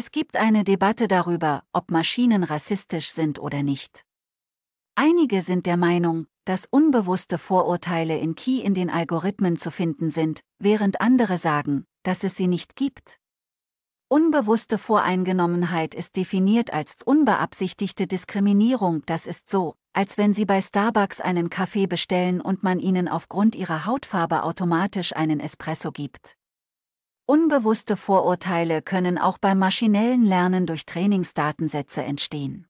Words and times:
Es 0.00 0.12
gibt 0.12 0.36
eine 0.36 0.62
Debatte 0.62 1.08
darüber, 1.08 1.64
ob 1.72 1.90
Maschinen 1.90 2.44
rassistisch 2.44 3.10
sind 3.10 3.40
oder 3.40 3.64
nicht. 3.64 4.04
Einige 4.94 5.42
sind 5.42 5.66
der 5.66 5.76
Meinung, 5.76 6.28
dass 6.44 6.66
unbewusste 6.70 7.36
Vorurteile 7.36 8.16
in 8.16 8.36
Key 8.36 8.60
in 8.60 8.74
den 8.74 8.90
Algorithmen 8.90 9.56
zu 9.56 9.72
finden 9.72 10.12
sind, 10.12 10.42
während 10.60 11.00
andere 11.00 11.36
sagen, 11.36 11.84
dass 12.04 12.22
es 12.22 12.36
sie 12.36 12.46
nicht 12.46 12.76
gibt. 12.76 13.18
Unbewusste 14.06 14.78
Voreingenommenheit 14.78 15.96
ist 15.96 16.14
definiert 16.14 16.72
als 16.72 17.02
unbeabsichtigte 17.04 18.06
Diskriminierung, 18.06 19.02
das 19.06 19.26
ist 19.26 19.50
so, 19.50 19.74
als 19.94 20.16
wenn 20.16 20.32
Sie 20.32 20.44
bei 20.44 20.60
Starbucks 20.60 21.20
einen 21.20 21.50
Kaffee 21.50 21.88
bestellen 21.88 22.40
und 22.40 22.62
man 22.62 22.78
Ihnen 22.78 23.08
aufgrund 23.08 23.56
Ihrer 23.56 23.84
Hautfarbe 23.84 24.44
automatisch 24.44 25.16
einen 25.16 25.40
Espresso 25.40 25.90
gibt. 25.90 26.36
Unbewusste 27.30 27.98
Vorurteile 27.98 28.80
können 28.80 29.18
auch 29.18 29.36
beim 29.36 29.58
maschinellen 29.58 30.24
Lernen 30.24 30.64
durch 30.64 30.86
Trainingsdatensätze 30.86 32.02
entstehen. 32.02 32.66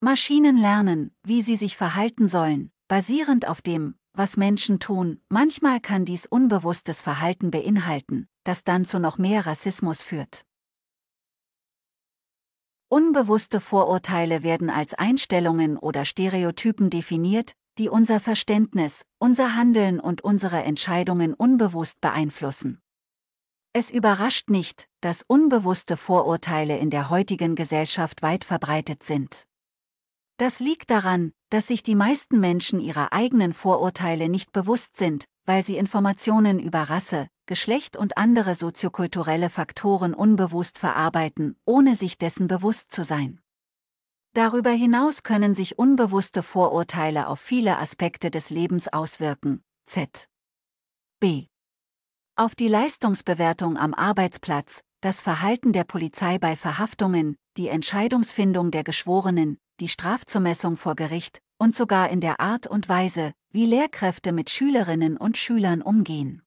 Maschinen 0.00 0.56
lernen, 0.56 1.14
wie 1.22 1.42
sie 1.42 1.56
sich 1.56 1.76
verhalten 1.76 2.28
sollen, 2.28 2.72
basierend 2.88 3.46
auf 3.46 3.60
dem, 3.60 3.96
was 4.14 4.38
Menschen 4.38 4.80
tun, 4.80 5.20
manchmal 5.28 5.80
kann 5.80 6.06
dies 6.06 6.24
unbewusstes 6.24 7.02
Verhalten 7.02 7.50
beinhalten, 7.50 8.26
das 8.42 8.64
dann 8.64 8.86
zu 8.86 8.98
noch 8.98 9.18
mehr 9.18 9.44
Rassismus 9.44 10.02
führt. 10.02 10.46
Unbewusste 12.88 13.60
Vorurteile 13.60 14.42
werden 14.42 14.70
als 14.70 14.94
Einstellungen 14.94 15.76
oder 15.76 16.06
Stereotypen 16.06 16.88
definiert, 16.88 17.52
die 17.76 17.90
unser 17.90 18.18
Verständnis, 18.18 19.04
unser 19.18 19.56
Handeln 19.56 20.00
und 20.00 20.24
unsere 20.24 20.62
Entscheidungen 20.62 21.34
unbewusst 21.34 22.00
beeinflussen. 22.00 22.80
Es 23.72 23.90
überrascht 23.90 24.48
nicht, 24.48 24.88
dass 25.00 25.22
unbewusste 25.26 25.96
Vorurteile 25.96 26.78
in 26.78 26.90
der 26.90 27.10
heutigen 27.10 27.54
Gesellschaft 27.54 28.22
weit 28.22 28.44
verbreitet 28.44 29.02
sind. 29.02 29.46
Das 30.38 30.60
liegt 30.60 30.90
daran, 30.90 31.32
dass 31.50 31.66
sich 31.66 31.82
die 31.82 31.94
meisten 31.94 32.40
Menschen 32.40 32.80
ihrer 32.80 33.12
eigenen 33.12 33.52
Vorurteile 33.52 34.28
nicht 34.28 34.52
bewusst 34.52 34.96
sind, 34.96 35.24
weil 35.44 35.64
sie 35.64 35.76
Informationen 35.76 36.60
über 36.60 36.82
Rasse, 36.82 37.28
Geschlecht 37.46 37.96
und 37.96 38.16
andere 38.16 38.54
soziokulturelle 38.54 39.50
Faktoren 39.50 40.14
unbewusst 40.14 40.78
verarbeiten, 40.78 41.56
ohne 41.64 41.94
sich 41.94 42.18
dessen 42.18 42.46
bewusst 42.46 42.92
zu 42.92 43.02
sein. 43.04 43.40
Darüber 44.34 44.70
hinaus 44.70 45.22
können 45.22 45.54
sich 45.54 45.78
unbewusste 45.78 46.42
Vorurteile 46.42 47.28
auf 47.28 47.40
viele 47.40 47.78
Aspekte 47.78 48.30
des 48.30 48.50
Lebens 48.50 48.88
auswirken. 48.88 49.62
Z. 49.84 50.28
B 51.18 51.48
auf 52.38 52.54
die 52.54 52.68
Leistungsbewertung 52.68 53.76
am 53.76 53.94
Arbeitsplatz, 53.94 54.82
das 55.00 55.20
Verhalten 55.20 55.72
der 55.72 55.82
Polizei 55.82 56.38
bei 56.38 56.54
Verhaftungen, 56.54 57.36
die 57.56 57.66
Entscheidungsfindung 57.66 58.70
der 58.70 58.84
Geschworenen, 58.84 59.58
die 59.80 59.88
Strafzumessung 59.88 60.76
vor 60.76 60.94
Gericht 60.94 61.40
und 61.58 61.74
sogar 61.74 62.10
in 62.10 62.20
der 62.20 62.38
Art 62.38 62.68
und 62.68 62.88
Weise, 62.88 63.32
wie 63.50 63.66
Lehrkräfte 63.66 64.30
mit 64.30 64.50
Schülerinnen 64.50 65.16
und 65.16 65.36
Schülern 65.36 65.82
umgehen. 65.82 66.42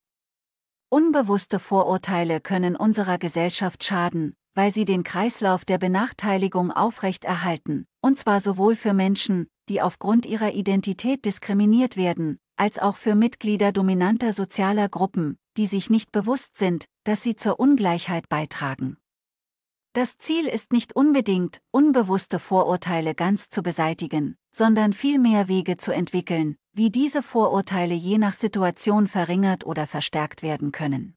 Unbewusste 0.90 1.60
Vorurteile 1.60 2.40
können 2.40 2.78
unserer 2.78 3.18
Gesellschaft 3.18 3.84
schaden, 3.84 4.34
weil 4.56 4.74
sie 4.74 4.86
den 4.86 5.04
Kreislauf 5.04 5.66
der 5.66 5.78
Benachteiligung 5.78 6.72
aufrechterhalten, 6.72 7.86
und 8.02 8.18
zwar 8.18 8.40
sowohl 8.40 8.78
für 8.78 8.94
Menschen, 8.94 9.48
die 9.68 9.82
aufgrund 9.82 10.26
ihrer 10.26 10.54
Identität 10.54 11.26
diskriminiert 11.26 11.98
werden, 11.98 12.40
als 12.56 12.80
auch 12.80 12.96
für 12.96 13.16
Mitglieder 13.16 13.74
dominanter 13.74 14.32
sozialer 14.32 14.88
Gruppen, 14.88 15.38
die 15.58 15.66
sich 15.66 15.90
nicht 15.90 16.12
bewusst 16.12 16.58
sind, 16.58 16.86
dass 17.04 17.24
sie 17.24 17.36
zur 17.36 17.60
Ungleichheit 17.60 18.30
beitragen. 18.30 18.98
Das 19.94 20.18
Ziel 20.18 20.48
ist 20.48 20.72
nicht 20.72 20.96
unbedingt, 20.96 21.62
unbewusste 21.72 22.40
Vorurteile 22.40 23.14
ganz 23.14 23.50
zu 23.50 23.62
beseitigen, 23.62 24.38
sondern 24.54 24.94
vielmehr 24.94 25.50
Wege 25.50 25.76
zu 25.76 25.92
entwickeln, 25.92 26.56
wie 26.72 26.90
diese 26.90 27.22
Vorurteile 27.22 27.94
je 27.94 28.18
nach 28.18 28.34
Situation 28.34 29.08
verringert 29.08 29.66
oder 29.66 29.88
verstärkt 29.88 30.44
werden 30.44 30.72
können. 30.72 31.16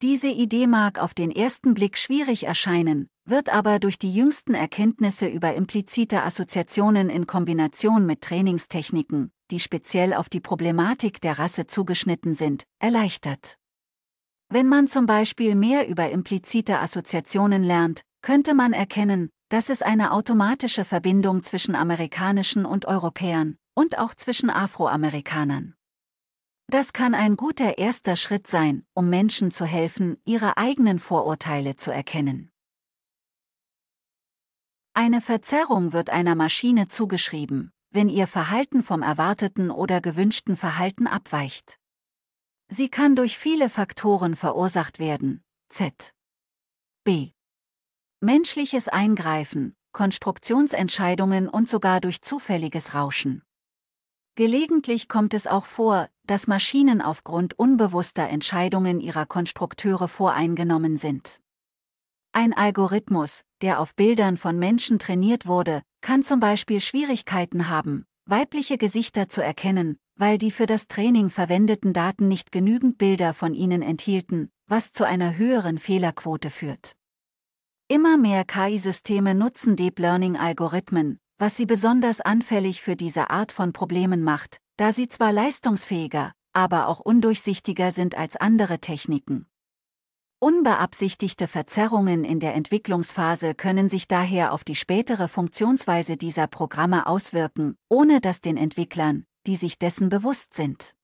Diese 0.00 0.28
Idee 0.28 0.66
mag 0.66 1.00
auf 1.00 1.14
den 1.14 1.30
ersten 1.30 1.74
Blick 1.74 1.96
schwierig 1.96 2.44
erscheinen, 2.44 3.08
wird 3.24 3.48
aber 3.54 3.78
durch 3.78 3.98
die 3.98 4.12
jüngsten 4.12 4.54
Erkenntnisse 4.54 5.26
über 5.28 5.54
implizite 5.54 6.22
Assoziationen 6.22 7.08
in 7.08 7.26
Kombination 7.26 8.04
mit 8.06 8.20
Trainingstechniken, 8.20 9.32
die 9.52 9.60
speziell 9.60 10.14
auf 10.14 10.28
die 10.30 10.40
Problematik 10.40 11.20
der 11.20 11.38
Rasse 11.38 11.66
zugeschnitten 11.66 12.34
sind, 12.34 12.64
erleichtert. 12.80 13.58
Wenn 14.48 14.66
man 14.66 14.88
zum 14.88 15.06
Beispiel 15.06 15.54
mehr 15.54 15.88
über 15.88 16.10
implizite 16.10 16.78
Assoziationen 16.80 17.62
lernt, 17.62 18.00
könnte 18.22 18.54
man 18.54 18.72
erkennen, 18.72 19.30
dass 19.50 19.68
es 19.68 19.82
eine 19.82 20.12
automatische 20.12 20.86
Verbindung 20.86 21.42
zwischen 21.42 21.74
Amerikanischen 21.74 22.64
und 22.64 22.86
Europäern 22.86 23.58
und 23.74 23.98
auch 23.98 24.14
zwischen 24.14 24.48
Afroamerikanern. 24.48 25.74
Das 26.68 26.94
kann 26.94 27.14
ein 27.14 27.36
guter 27.36 27.76
erster 27.76 28.16
Schritt 28.16 28.46
sein, 28.46 28.86
um 28.94 29.10
Menschen 29.10 29.50
zu 29.50 29.66
helfen, 29.66 30.16
ihre 30.24 30.56
eigenen 30.56 30.98
Vorurteile 30.98 31.76
zu 31.76 31.90
erkennen. 31.90 32.50
Eine 34.94 35.20
Verzerrung 35.20 35.92
wird 35.92 36.08
einer 36.08 36.34
Maschine 36.34 36.88
zugeschrieben, 36.88 37.72
wenn 37.92 38.08
ihr 38.08 38.26
Verhalten 38.26 38.82
vom 38.82 39.02
erwarteten 39.02 39.70
oder 39.70 40.00
gewünschten 40.00 40.56
Verhalten 40.56 41.06
abweicht. 41.06 41.78
Sie 42.68 42.88
kann 42.88 43.14
durch 43.14 43.36
viele 43.38 43.68
Faktoren 43.68 44.34
verursacht 44.34 44.98
werden. 44.98 45.44
Z. 45.68 46.14
B. 47.04 47.32
Menschliches 48.20 48.88
Eingreifen, 48.88 49.76
Konstruktionsentscheidungen 49.92 51.48
und 51.48 51.68
sogar 51.68 52.00
durch 52.00 52.22
zufälliges 52.22 52.94
Rauschen. 52.94 53.42
Gelegentlich 54.34 55.08
kommt 55.08 55.34
es 55.34 55.46
auch 55.46 55.66
vor, 55.66 56.08
dass 56.24 56.46
Maschinen 56.46 57.02
aufgrund 57.02 57.58
unbewusster 57.58 58.28
Entscheidungen 58.28 59.00
ihrer 59.00 59.26
Konstrukteure 59.26 60.08
voreingenommen 60.08 60.96
sind. 60.96 61.40
Ein 62.32 62.54
Algorithmus, 62.54 63.44
der 63.60 63.78
auf 63.78 63.94
Bildern 63.94 64.38
von 64.38 64.58
Menschen 64.58 64.98
trainiert 64.98 65.46
wurde, 65.46 65.82
kann 66.02 66.22
zum 66.22 66.40
Beispiel 66.40 66.80
Schwierigkeiten 66.80 67.68
haben, 67.68 68.04
weibliche 68.26 68.76
Gesichter 68.76 69.28
zu 69.28 69.42
erkennen, 69.42 69.96
weil 70.16 70.36
die 70.36 70.50
für 70.50 70.66
das 70.66 70.86
Training 70.86 71.30
verwendeten 71.30 71.92
Daten 71.92 72.28
nicht 72.28 72.52
genügend 72.52 72.98
Bilder 72.98 73.32
von 73.32 73.54
ihnen 73.54 73.80
enthielten, 73.80 74.50
was 74.66 74.92
zu 74.92 75.06
einer 75.06 75.36
höheren 75.36 75.78
Fehlerquote 75.78 76.50
führt. 76.50 76.92
Immer 77.88 78.16
mehr 78.16 78.44
KI-Systeme 78.44 79.34
nutzen 79.34 79.76
Deep 79.76 79.98
Learning-Algorithmen, 79.98 81.18
was 81.38 81.56
sie 81.56 81.66
besonders 81.66 82.20
anfällig 82.20 82.82
für 82.82 82.96
diese 82.96 83.30
Art 83.30 83.52
von 83.52 83.72
Problemen 83.72 84.22
macht, 84.22 84.58
da 84.76 84.92
sie 84.92 85.08
zwar 85.08 85.32
leistungsfähiger, 85.32 86.32
aber 86.52 86.88
auch 86.88 87.00
undurchsichtiger 87.00 87.92
sind 87.92 88.16
als 88.16 88.36
andere 88.36 88.78
Techniken. 88.78 89.46
Unbeabsichtigte 90.42 91.46
Verzerrungen 91.46 92.24
in 92.24 92.40
der 92.40 92.54
Entwicklungsphase 92.54 93.54
können 93.54 93.88
sich 93.88 94.08
daher 94.08 94.52
auf 94.52 94.64
die 94.64 94.74
spätere 94.74 95.28
Funktionsweise 95.28 96.16
dieser 96.16 96.48
Programme 96.48 97.06
auswirken, 97.06 97.76
ohne 97.88 98.20
dass 98.20 98.40
den 98.40 98.56
Entwicklern, 98.56 99.24
die 99.46 99.54
sich 99.54 99.78
dessen 99.78 100.08
bewusst 100.08 100.54
sind. 100.54 100.96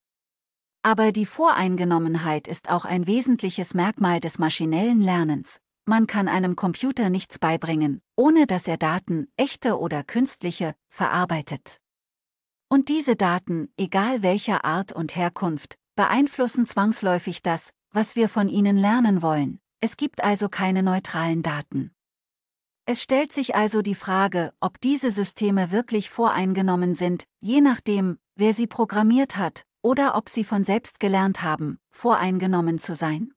Aber 0.83 1.13
die 1.13 1.25
Voreingenommenheit 1.25 2.49
ist 2.49 2.69
auch 2.69 2.85
ein 2.85 3.07
wesentliches 3.07 3.75
Merkmal 3.75 4.19
des 4.19 4.41
maschinellen 4.41 5.01
Lernens. 5.01 5.61
Man 5.85 6.09
kann 6.09 6.27
einem 6.27 6.57
Computer 6.57 7.09
nichts 7.09 7.39
beibringen, 7.39 8.03
ohne 8.17 8.49
dass 8.49 8.67
er 8.67 8.77
Daten, 8.77 9.29
echte 9.37 9.79
oder 9.79 10.03
künstliche, 10.03 10.75
verarbeitet. 10.89 11.81
Und 12.69 12.89
diese 12.89 13.15
Daten, 13.15 13.73
egal 13.77 14.25
welcher 14.25 14.65
Art 14.65 14.91
und 14.91 15.15
Herkunft, 15.15 15.79
beeinflussen 15.95 16.67
zwangsläufig 16.67 17.41
das, 17.41 17.71
was 17.93 18.17
wir 18.17 18.29
von 18.29 18.49
ihnen 18.49 18.77
lernen 18.77 19.23
wollen. 19.23 19.61
Es 19.81 19.97
gibt 19.97 20.25
also 20.25 20.49
keine 20.49 20.83
neutralen 20.83 21.43
Daten. 21.43 21.93
Es 22.85 23.03
stellt 23.03 23.33
sich 23.33 23.55
also 23.55 23.83
die 23.83 23.95
Frage, 23.95 24.53
ob 24.61 24.81
diese 24.81 25.11
Systeme 25.11 25.71
wirklich 25.71 26.09
voreingenommen 26.09 26.95
sind, 26.95 27.25
je 27.41 27.61
nachdem, 27.61 28.19
wer 28.35 28.55
sie 28.55 28.67
programmiert 28.67 29.37
hat, 29.37 29.65
oder 29.83 30.17
ob 30.17 30.29
sie 30.29 30.43
von 30.43 30.65
selbst 30.65 30.99
gelernt 30.99 31.43
haben, 31.43 31.79
voreingenommen 31.91 32.79
zu 32.79 32.95
sein. 32.95 33.33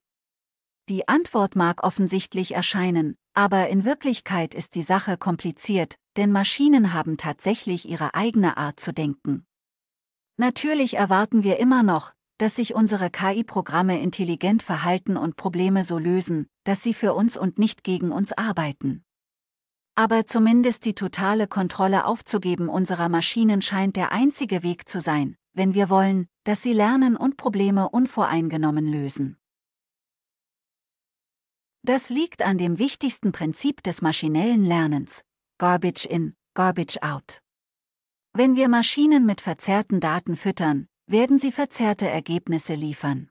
Die 0.88 1.06
Antwort 1.06 1.54
mag 1.54 1.84
offensichtlich 1.84 2.54
erscheinen, 2.54 3.16
aber 3.34 3.68
in 3.68 3.84
Wirklichkeit 3.84 4.54
ist 4.54 4.74
die 4.74 4.82
Sache 4.82 5.16
kompliziert, 5.16 5.96
denn 6.16 6.32
Maschinen 6.32 6.92
haben 6.92 7.16
tatsächlich 7.16 7.88
ihre 7.88 8.14
eigene 8.14 8.56
Art 8.56 8.80
zu 8.80 8.92
denken. 8.92 9.46
Natürlich 10.36 10.94
erwarten 10.94 11.44
wir 11.44 11.58
immer 11.60 11.82
noch, 11.82 12.14
dass 12.42 12.56
sich 12.56 12.74
unsere 12.74 13.08
KI-Programme 13.08 14.00
intelligent 14.00 14.64
verhalten 14.64 15.16
und 15.16 15.36
Probleme 15.36 15.84
so 15.84 15.96
lösen, 15.96 16.48
dass 16.64 16.82
sie 16.82 16.92
für 16.92 17.14
uns 17.14 17.36
und 17.36 17.56
nicht 17.56 17.84
gegen 17.84 18.10
uns 18.10 18.32
arbeiten. 18.32 19.04
Aber 19.94 20.26
zumindest 20.26 20.84
die 20.84 20.96
totale 20.96 21.46
Kontrolle 21.46 22.04
aufzugeben 22.04 22.68
unserer 22.68 23.08
Maschinen 23.08 23.62
scheint 23.62 23.94
der 23.94 24.10
einzige 24.10 24.64
Weg 24.64 24.88
zu 24.88 25.00
sein, 25.00 25.36
wenn 25.52 25.74
wir 25.74 25.88
wollen, 25.88 26.26
dass 26.42 26.64
sie 26.64 26.72
lernen 26.72 27.16
und 27.16 27.36
Probleme 27.36 27.88
unvoreingenommen 27.88 28.88
lösen. 28.88 29.38
Das 31.84 32.10
liegt 32.10 32.42
an 32.42 32.58
dem 32.58 32.80
wichtigsten 32.80 33.30
Prinzip 33.30 33.84
des 33.84 34.02
maschinellen 34.02 34.64
Lernens, 34.64 35.22
Garbage 35.58 36.06
in, 36.06 36.34
Garbage 36.54 37.00
out. 37.02 37.40
Wenn 38.32 38.56
wir 38.56 38.68
Maschinen 38.68 39.26
mit 39.26 39.40
verzerrten 39.40 40.00
Daten 40.00 40.34
füttern, 40.34 40.88
werden 41.06 41.38
sie 41.38 41.52
verzerrte 41.52 42.08
Ergebnisse 42.08 42.74
liefern. 42.74 43.28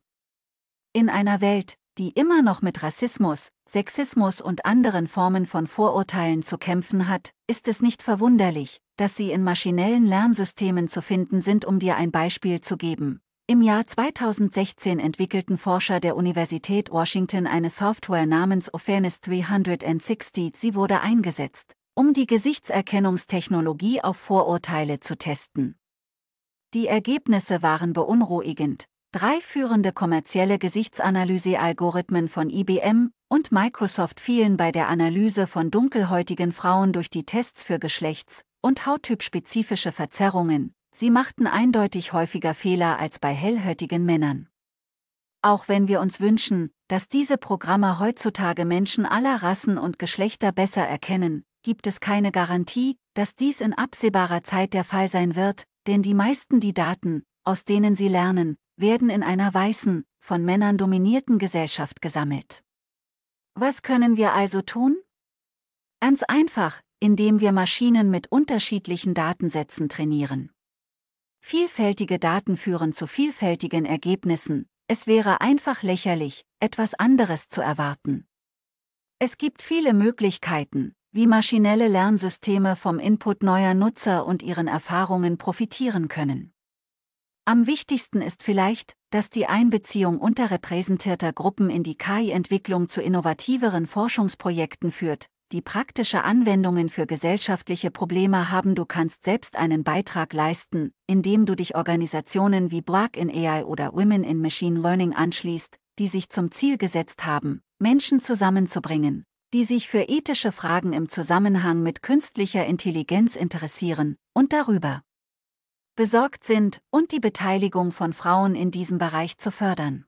In 0.93 1.09
einer 1.09 1.41
Welt, 1.41 1.75
die 1.97 2.09
immer 2.09 2.41
noch 2.41 2.61
mit 2.61 2.83
Rassismus, 2.83 3.49
Sexismus 3.67 4.41
und 4.41 4.65
anderen 4.65 5.07
Formen 5.07 5.45
von 5.45 5.67
Vorurteilen 5.67 6.43
zu 6.43 6.57
kämpfen 6.57 7.07
hat, 7.07 7.31
ist 7.47 7.67
es 7.67 7.81
nicht 7.81 8.03
verwunderlich, 8.03 8.79
dass 8.97 9.15
sie 9.15 9.31
in 9.31 9.43
maschinellen 9.43 10.05
Lernsystemen 10.05 10.89
zu 10.89 11.01
finden 11.01 11.41
sind, 11.41 11.65
um 11.65 11.79
dir 11.79 11.95
ein 11.95 12.11
Beispiel 12.11 12.61
zu 12.61 12.77
geben. 12.77 13.21
Im 13.47 13.61
Jahr 13.61 13.85
2016 13.85 14.99
entwickelten 14.99 15.57
Forscher 15.57 15.99
der 15.99 16.15
Universität 16.15 16.91
Washington 16.91 17.47
eine 17.47 17.69
Software 17.69 18.25
namens 18.25 18.73
Ophanis 18.73 19.19
360. 19.21 20.55
Sie 20.55 20.75
wurde 20.75 21.01
eingesetzt, 21.01 21.73
um 21.93 22.13
die 22.13 22.27
Gesichtserkennungstechnologie 22.27 24.01
auf 24.01 24.15
Vorurteile 24.15 25.01
zu 25.01 25.17
testen. 25.17 25.75
Die 26.73 26.87
Ergebnisse 26.87 27.61
waren 27.61 27.93
beunruhigend. 27.93 28.85
Drei 29.11 29.41
führende 29.41 29.91
kommerzielle 29.91 30.57
Gesichtsanalyse-Algorithmen 30.57 32.29
von 32.29 32.49
IBM 32.49 33.11
und 33.29 33.51
Microsoft 33.51 34.21
fielen 34.21 34.55
bei 34.55 34.71
der 34.71 34.87
Analyse 34.87 35.47
von 35.47 35.69
dunkelhäutigen 35.69 36.53
Frauen 36.53 36.93
durch 36.93 37.09
die 37.09 37.25
Tests 37.25 37.65
für 37.65 37.77
Geschlechts- 37.77 38.43
und 38.61 38.85
hauttypspezifische 38.85 39.91
Verzerrungen, 39.91 40.73
Sie 40.93 41.09
machten 41.09 41.47
eindeutig 41.47 42.11
häufiger 42.11 42.53
Fehler 42.53 42.99
als 42.99 43.19
bei 43.19 43.33
hellhäutigen 43.33 44.05
Männern. 44.05 44.49
Auch 45.41 45.67
wenn 45.67 45.87
wir 45.87 46.01
uns 46.01 46.19
wünschen, 46.19 46.69
dass 46.87 47.07
diese 47.07 47.37
Programme 47.37 47.99
heutzutage 47.99 48.65
Menschen 48.65 49.05
aller 49.05 49.41
Rassen 49.41 49.77
und 49.77 49.99
Geschlechter 49.99 50.51
besser 50.51 50.85
erkennen, 50.85 51.43
gibt 51.63 51.87
es 51.87 51.99
keine 52.01 52.31
Garantie, 52.31 52.97
dass 53.13 53.35
dies 53.35 53.61
in 53.61 53.73
absehbarer 53.73 54.43
Zeit 54.43 54.73
der 54.73 54.83
Fall 54.83 55.07
sein 55.07 55.35
wird, 55.35 55.63
denn 55.87 56.01
die 56.01 56.13
meisten 56.13 56.59
die 56.59 56.73
Daten, 56.73 57.23
aus 57.43 57.65
denen 57.65 57.95
sie 57.95 58.07
lernen, 58.07 58.57
werden 58.77 59.09
in 59.09 59.23
einer 59.23 59.53
weißen, 59.53 60.05
von 60.19 60.45
Männern 60.45 60.77
dominierten 60.77 61.39
Gesellschaft 61.39 62.01
gesammelt. 62.01 62.63
Was 63.55 63.81
können 63.81 64.17
wir 64.17 64.33
also 64.33 64.61
tun? 64.61 64.97
Ganz 65.99 66.23
einfach, 66.23 66.81
indem 66.99 67.39
wir 67.39 67.51
Maschinen 67.51 68.11
mit 68.11 68.31
unterschiedlichen 68.31 69.13
Datensätzen 69.13 69.89
trainieren. 69.89 70.51
Vielfältige 71.39 72.19
Daten 72.19 72.55
führen 72.55 72.93
zu 72.93 73.07
vielfältigen 73.07 73.85
Ergebnissen, 73.85 74.67
es 74.87 75.07
wäre 75.07 75.41
einfach 75.41 75.83
lächerlich, 75.83 76.43
etwas 76.59 76.93
anderes 76.93 77.47
zu 77.49 77.61
erwarten. 77.61 78.27
Es 79.19 79.37
gibt 79.37 79.61
viele 79.61 79.93
Möglichkeiten, 79.93 80.95
wie 81.13 81.27
maschinelle 81.27 81.89
Lernsysteme 81.89 82.77
vom 82.77 82.97
Input 82.97 83.43
neuer 83.43 83.73
Nutzer 83.73 84.25
und 84.25 84.43
ihren 84.43 84.67
Erfahrungen 84.67 85.37
profitieren 85.37 86.07
können. 86.07 86.53
Am 87.43 87.67
wichtigsten 87.67 88.21
ist 88.21 88.43
vielleicht, 88.43 88.93
dass 89.09 89.29
die 89.29 89.47
Einbeziehung 89.47 90.19
unterrepräsentierter 90.19 91.33
Gruppen 91.33 91.69
in 91.69 91.83
die 91.83 91.97
KI-Entwicklung 91.97 92.87
zu 92.87 93.01
innovativeren 93.01 93.87
Forschungsprojekten 93.87 94.91
führt, 94.91 95.25
die 95.51 95.61
praktische 95.61 96.23
Anwendungen 96.23 96.87
für 96.87 97.05
gesellschaftliche 97.05 97.91
Probleme 97.91 98.49
haben. 98.49 98.73
Du 98.73 98.85
kannst 98.85 99.25
selbst 99.25 99.57
einen 99.57 99.83
Beitrag 99.83 100.31
leisten, 100.31 100.93
indem 101.07 101.45
du 101.45 101.55
dich 101.55 101.75
Organisationen 101.75 102.71
wie 102.71 102.81
Black 102.81 103.17
in 103.17 103.29
AI 103.29 103.65
oder 103.65 103.91
Women 103.91 104.23
in 104.23 104.39
Machine 104.39 104.79
Learning 104.79 105.13
anschließt, 105.13 105.77
die 105.99 106.07
sich 106.07 106.29
zum 106.29 106.51
Ziel 106.51 106.77
gesetzt 106.77 107.25
haben, 107.25 107.61
Menschen 107.79 108.21
zusammenzubringen, 108.21 109.25
die 109.53 109.65
sich 109.65 109.89
für 109.89 110.03
ethische 110.03 110.51
Fragen 110.51 110.93
im 110.93 111.09
Zusammenhang 111.09 111.83
mit 111.83 112.01
künstlicher 112.01 112.65
Intelligenz 112.65 113.35
interessieren 113.35 114.17
und 114.33 114.53
darüber 114.53 115.03
besorgt 115.95 116.45
sind 116.45 116.81
und 116.89 117.11
die 117.11 117.19
Beteiligung 117.19 117.91
von 117.91 118.13
Frauen 118.13 118.55
in 118.55 118.71
diesem 118.71 118.97
Bereich 118.97 119.37
zu 119.37 119.51
fördern. 119.51 120.05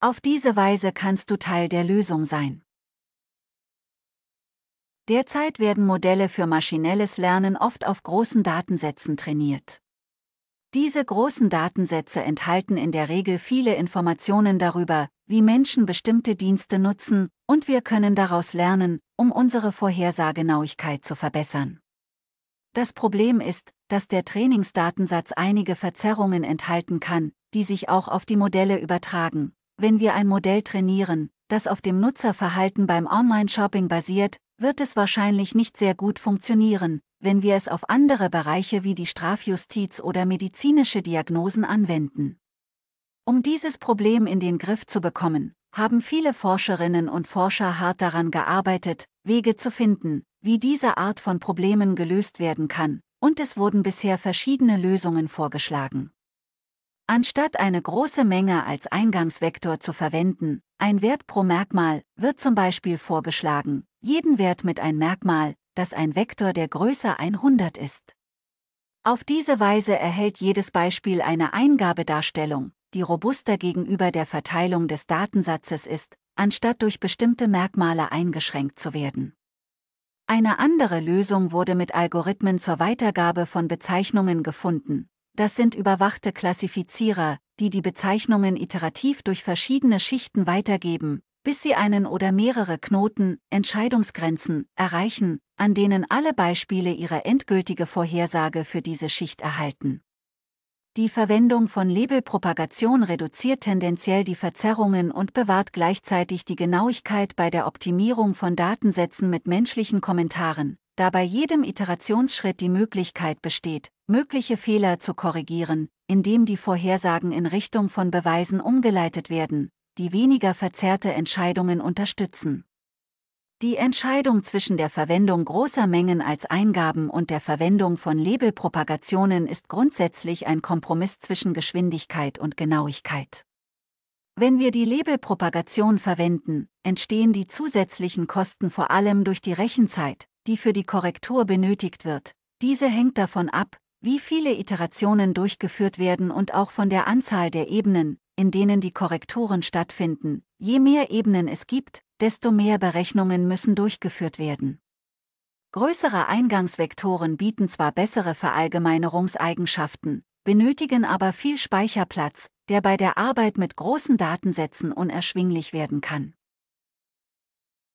Auf 0.00 0.20
diese 0.20 0.54
Weise 0.54 0.92
kannst 0.92 1.30
du 1.30 1.38
Teil 1.38 1.68
der 1.68 1.82
Lösung 1.82 2.24
sein. 2.24 2.62
Derzeit 5.08 5.58
werden 5.58 5.86
Modelle 5.86 6.28
für 6.28 6.46
maschinelles 6.46 7.16
Lernen 7.16 7.56
oft 7.56 7.86
auf 7.86 8.02
großen 8.02 8.42
Datensätzen 8.42 9.16
trainiert. 9.16 9.80
Diese 10.74 11.04
großen 11.04 11.50
Datensätze 11.50 12.22
enthalten 12.22 12.78
in 12.78 12.92
der 12.92 13.10
Regel 13.10 13.38
viele 13.38 13.74
Informationen 13.74 14.58
darüber, 14.58 15.08
wie 15.26 15.42
Menschen 15.42 15.84
bestimmte 15.84 16.34
Dienste 16.34 16.78
nutzen, 16.78 17.28
und 17.46 17.68
wir 17.68 17.82
können 17.82 18.14
daraus 18.14 18.54
lernen, 18.54 19.00
um 19.16 19.32
unsere 19.32 19.70
Vorhersagenauigkeit 19.70 21.04
zu 21.04 21.14
verbessern. 21.14 21.80
Das 22.72 22.94
Problem 22.94 23.40
ist, 23.40 23.70
dass 23.88 24.08
der 24.08 24.24
Trainingsdatensatz 24.24 25.32
einige 25.32 25.76
Verzerrungen 25.76 26.42
enthalten 26.42 27.00
kann, 27.00 27.32
die 27.52 27.64
sich 27.64 27.90
auch 27.90 28.08
auf 28.08 28.24
die 28.24 28.38
Modelle 28.38 28.80
übertragen. 28.80 29.52
Wenn 29.76 30.00
wir 30.00 30.14
ein 30.14 30.26
Modell 30.26 30.62
trainieren, 30.62 31.28
das 31.48 31.66
auf 31.66 31.82
dem 31.82 32.00
Nutzerverhalten 32.00 32.86
beim 32.86 33.06
Online-Shopping 33.06 33.88
basiert, 33.88 34.38
wird 34.56 34.80
es 34.80 34.96
wahrscheinlich 34.96 35.54
nicht 35.54 35.76
sehr 35.76 35.94
gut 35.94 36.18
funktionieren, 36.18 37.02
wenn 37.22 37.40
wir 37.42 37.54
es 37.54 37.68
auf 37.68 37.88
andere 37.88 38.28
Bereiche 38.28 38.82
wie 38.82 38.96
die 38.96 39.06
Strafjustiz 39.06 40.00
oder 40.00 40.26
medizinische 40.26 41.02
Diagnosen 41.02 41.64
anwenden. 41.64 42.40
Um 43.24 43.44
dieses 43.44 43.78
Problem 43.78 44.26
in 44.26 44.40
den 44.40 44.58
Griff 44.58 44.84
zu 44.84 45.00
bekommen, 45.00 45.54
haben 45.72 46.02
viele 46.02 46.34
Forscherinnen 46.34 47.08
und 47.08 47.28
Forscher 47.28 47.78
hart 47.78 48.02
daran 48.02 48.32
gearbeitet, 48.32 49.06
Wege 49.22 49.54
zu 49.54 49.70
finden, 49.70 50.24
wie 50.40 50.58
diese 50.58 50.96
Art 50.96 51.20
von 51.20 51.38
Problemen 51.38 51.94
gelöst 51.94 52.40
werden 52.40 52.66
kann, 52.66 53.00
und 53.20 53.38
es 53.38 53.56
wurden 53.56 53.84
bisher 53.84 54.18
verschiedene 54.18 54.76
Lösungen 54.76 55.28
vorgeschlagen. 55.28 56.10
Anstatt 57.06 57.60
eine 57.60 57.80
große 57.80 58.24
Menge 58.24 58.66
als 58.66 58.88
Eingangsvektor 58.88 59.78
zu 59.78 59.92
verwenden, 59.92 60.60
ein 60.78 61.02
Wert 61.02 61.28
pro 61.28 61.44
Merkmal, 61.44 62.02
wird 62.16 62.40
zum 62.40 62.56
Beispiel 62.56 62.98
vorgeschlagen, 62.98 63.84
jeden 64.00 64.38
Wert 64.38 64.64
mit 64.64 64.80
ein 64.80 64.98
Merkmal, 64.98 65.54
das 65.74 65.92
ein 65.92 66.14
Vektor 66.16 66.52
der 66.52 66.68
Größe 66.68 67.18
100 67.18 67.78
ist. 67.78 68.14
Auf 69.04 69.24
diese 69.24 69.58
Weise 69.58 69.98
erhält 69.98 70.38
jedes 70.38 70.70
Beispiel 70.70 71.22
eine 71.22 71.54
Eingabedarstellung, 71.54 72.72
die 72.94 73.02
robuster 73.02 73.58
gegenüber 73.58 74.10
der 74.12 74.26
Verteilung 74.26 74.86
des 74.86 75.06
Datensatzes 75.06 75.86
ist, 75.86 76.16
anstatt 76.36 76.82
durch 76.82 77.00
bestimmte 77.00 77.48
Merkmale 77.48 78.12
eingeschränkt 78.12 78.78
zu 78.78 78.94
werden. 78.94 79.34
Eine 80.26 80.58
andere 80.58 81.00
Lösung 81.00 81.52
wurde 81.52 81.74
mit 81.74 81.94
Algorithmen 81.94 82.58
zur 82.58 82.78
Weitergabe 82.78 83.46
von 83.46 83.68
Bezeichnungen 83.68 84.42
gefunden. 84.42 85.08
Das 85.34 85.56
sind 85.56 85.74
überwachte 85.74 86.32
Klassifizierer, 86.32 87.38
die 87.58 87.70
die 87.70 87.82
Bezeichnungen 87.82 88.56
iterativ 88.56 89.22
durch 89.22 89.42
verschiedene 89.42 89.98
Schichten 89.98 90.46
weitergeben, 90.46 91.22
bis 91.42 91.62
sie 91.62 91.74
einen 91.74 92.06
oder 92.06 92.30
mehrere 92.30 92.78
Knoten, 92.78 93.40
Entscheidungsgrenzen, 93.50 94.68
erreichen, 94.76 95.40
an 95.62 95.74
denen 95.74 96.04
alle 96.08 96.34
Beispiele 96.34 96.92
ihre 96.92 97.24
endgültige 97.24 97.86
Vorhersage 97.86 98.64
für 98.64 98.82
diese 98.82 99.08
Schicht 99.08 99.42
erhalten. 99.42 100.00
Die 100.96 101.08
Verwendung 101.08 101.68
von 101.68 101.88
Labelpropagation 101.88 103.04
reduziert 103.04 103.60
tendenziell 103.60 104.24
die 104.24 104.34
Verzerrungen 104.34 105.12
und 105.12 105.34
bewahrt 105.34 105.72
gleichzeitig 105.72 106.44
die 106.44 106.56
Genauigkeit 106.56 107.36
bei 107.36 107.48
der 107.48 107.68
Optimierung 107.68 108.34
von 108.34 108.56
Datensätzen 108.56 109.30
mit 109.30 109.46
menschlichen 109.46 110.00
Kommentaren, 110.00 110.78
da 110.96 111.10
bei 111.10 111.22
jedem 111.22 111.62
Iterationsschritt 111.62 112.58
die 112.58 112.68
Möglichkeit 112.68 113.40
besteht, 113.40 113.92
mögliche 114.08 114.56
Fehler 114.56 114.98
zu 114.98 115.14
korrigieren, 115.14 115.88
indem 116.08 116.44
die 116.44 116.56
Vorhersagen 116.56 117.30
in 117.30 117.46
Richtung 117.46 117.88
von 117.88 118.10
Beweisen 118.10 118.60
umgeleitet 118.60 119.30
werden, 119.30 119.70
die 119.96 120.12
weniger 120.12 120.54
verzerrte 120.54 121.12
Entscheidungen 121.12 121.80
unterstützen. 121.80 122.64
Die 123.62 123.76
Entscheidung 123.76 124.42
zwischen 124.42 124.76
der 124.76 124.90
Verwendung 124.90 125.44
großer 125.44 125.86
Mengen 125.86 126.20
als 126.20 126.46
Eingaben 126.46 127.08
und 127.08 127.30
der 127.30 127.38
Verwendung 127.38 127.96
von 127.96 128.18
Labelpropagationen 128.18 129.46
ist 129.46 129.68
grundsätzlich 129.68 130.48
ein 130.48 130.62
Kompromiss 130.62 131.20
zwischen 131.20 131.54
Geschwindigkeit 131.54 132.40
und 132.40 132.56
Genauigkeit. 132.56 133.44
Wenn 134.34 134.58
wir 134.58 134.72
die 134.72 134.84
Labelpropagation 134.84 136.00
verwenden, 136.00 136.66
entstehen 136.82 137.32
die 137.32 137.46
zusätzlichen 137.46 138.26
Kosten 138.26 138.68
vor 138.68 138.90
allem 138.90 139.22
durch 139.22 139.40
die 139.40 139.52
Rechenzeit, 139.52 140.26
die 140.48 140.56
für 140.56 140.72
die 140.72 140.82
Korrektur 140.82 141.44
benötigt 141.44 142.04
wird. 142.04 142.32
Diese 142.62 142.88
hängt 142.88 143.16
davon 143.16 143.48
ab, 143.48 143.76
wie 144.00 144.18
viele 144.18 144.58
Iterationen 144.58 145.34
durchgeführt 145.34 146.00
werden 146.00 146.32
und 146.32 146.52
auch 146.52 146.72
von 146.72 146.90
der 146.90 147.06
Anzahl 147.06 147.52
der 147.52 147.68
Ebenen, 147.68 148.18
in 148.34 148.50
denen 148.50 148.80
die 148.80 148.90
Korrekturen 148.90 149.62
stattfinden. 149.62 150.42
Je 150.58 150.80
mehr 150.80 151.12
Ebenen 151.12 151.46
es 151.46 151.68
gibt, 151.68 152.02
desto 152.22 152.52
mehr 152.52 152.78
Berechnungen 152.78 153.48
müssen 153.48 153.74
durchgeführt 153.74 154.38
werden. 154.38 154.80
Größere 155.72 156.28
Eingangsvektoren 156.28 157.36
bieten 157.36 157.68
zwar 157.68 157.90
bessere 157.90 158.34
Verallgemeinerungseigenschaften, 158.34 160.22
benötigen 160.44 161.04
aber 161.04 161.32
viel 161.32 161.58
Speicherplatz, 161.58 162.48
der 162.68 162.80
bei 162.80 162.96
der 162.96 163.18
Arbeit 163.18 163.58
mit 163.58 163.76
großen 163.76 164.16
Datensätzen 164.18 164.92
unerschwinglich 164.92 165.72
werden 165.72 166.00
kann. 166.00 166.34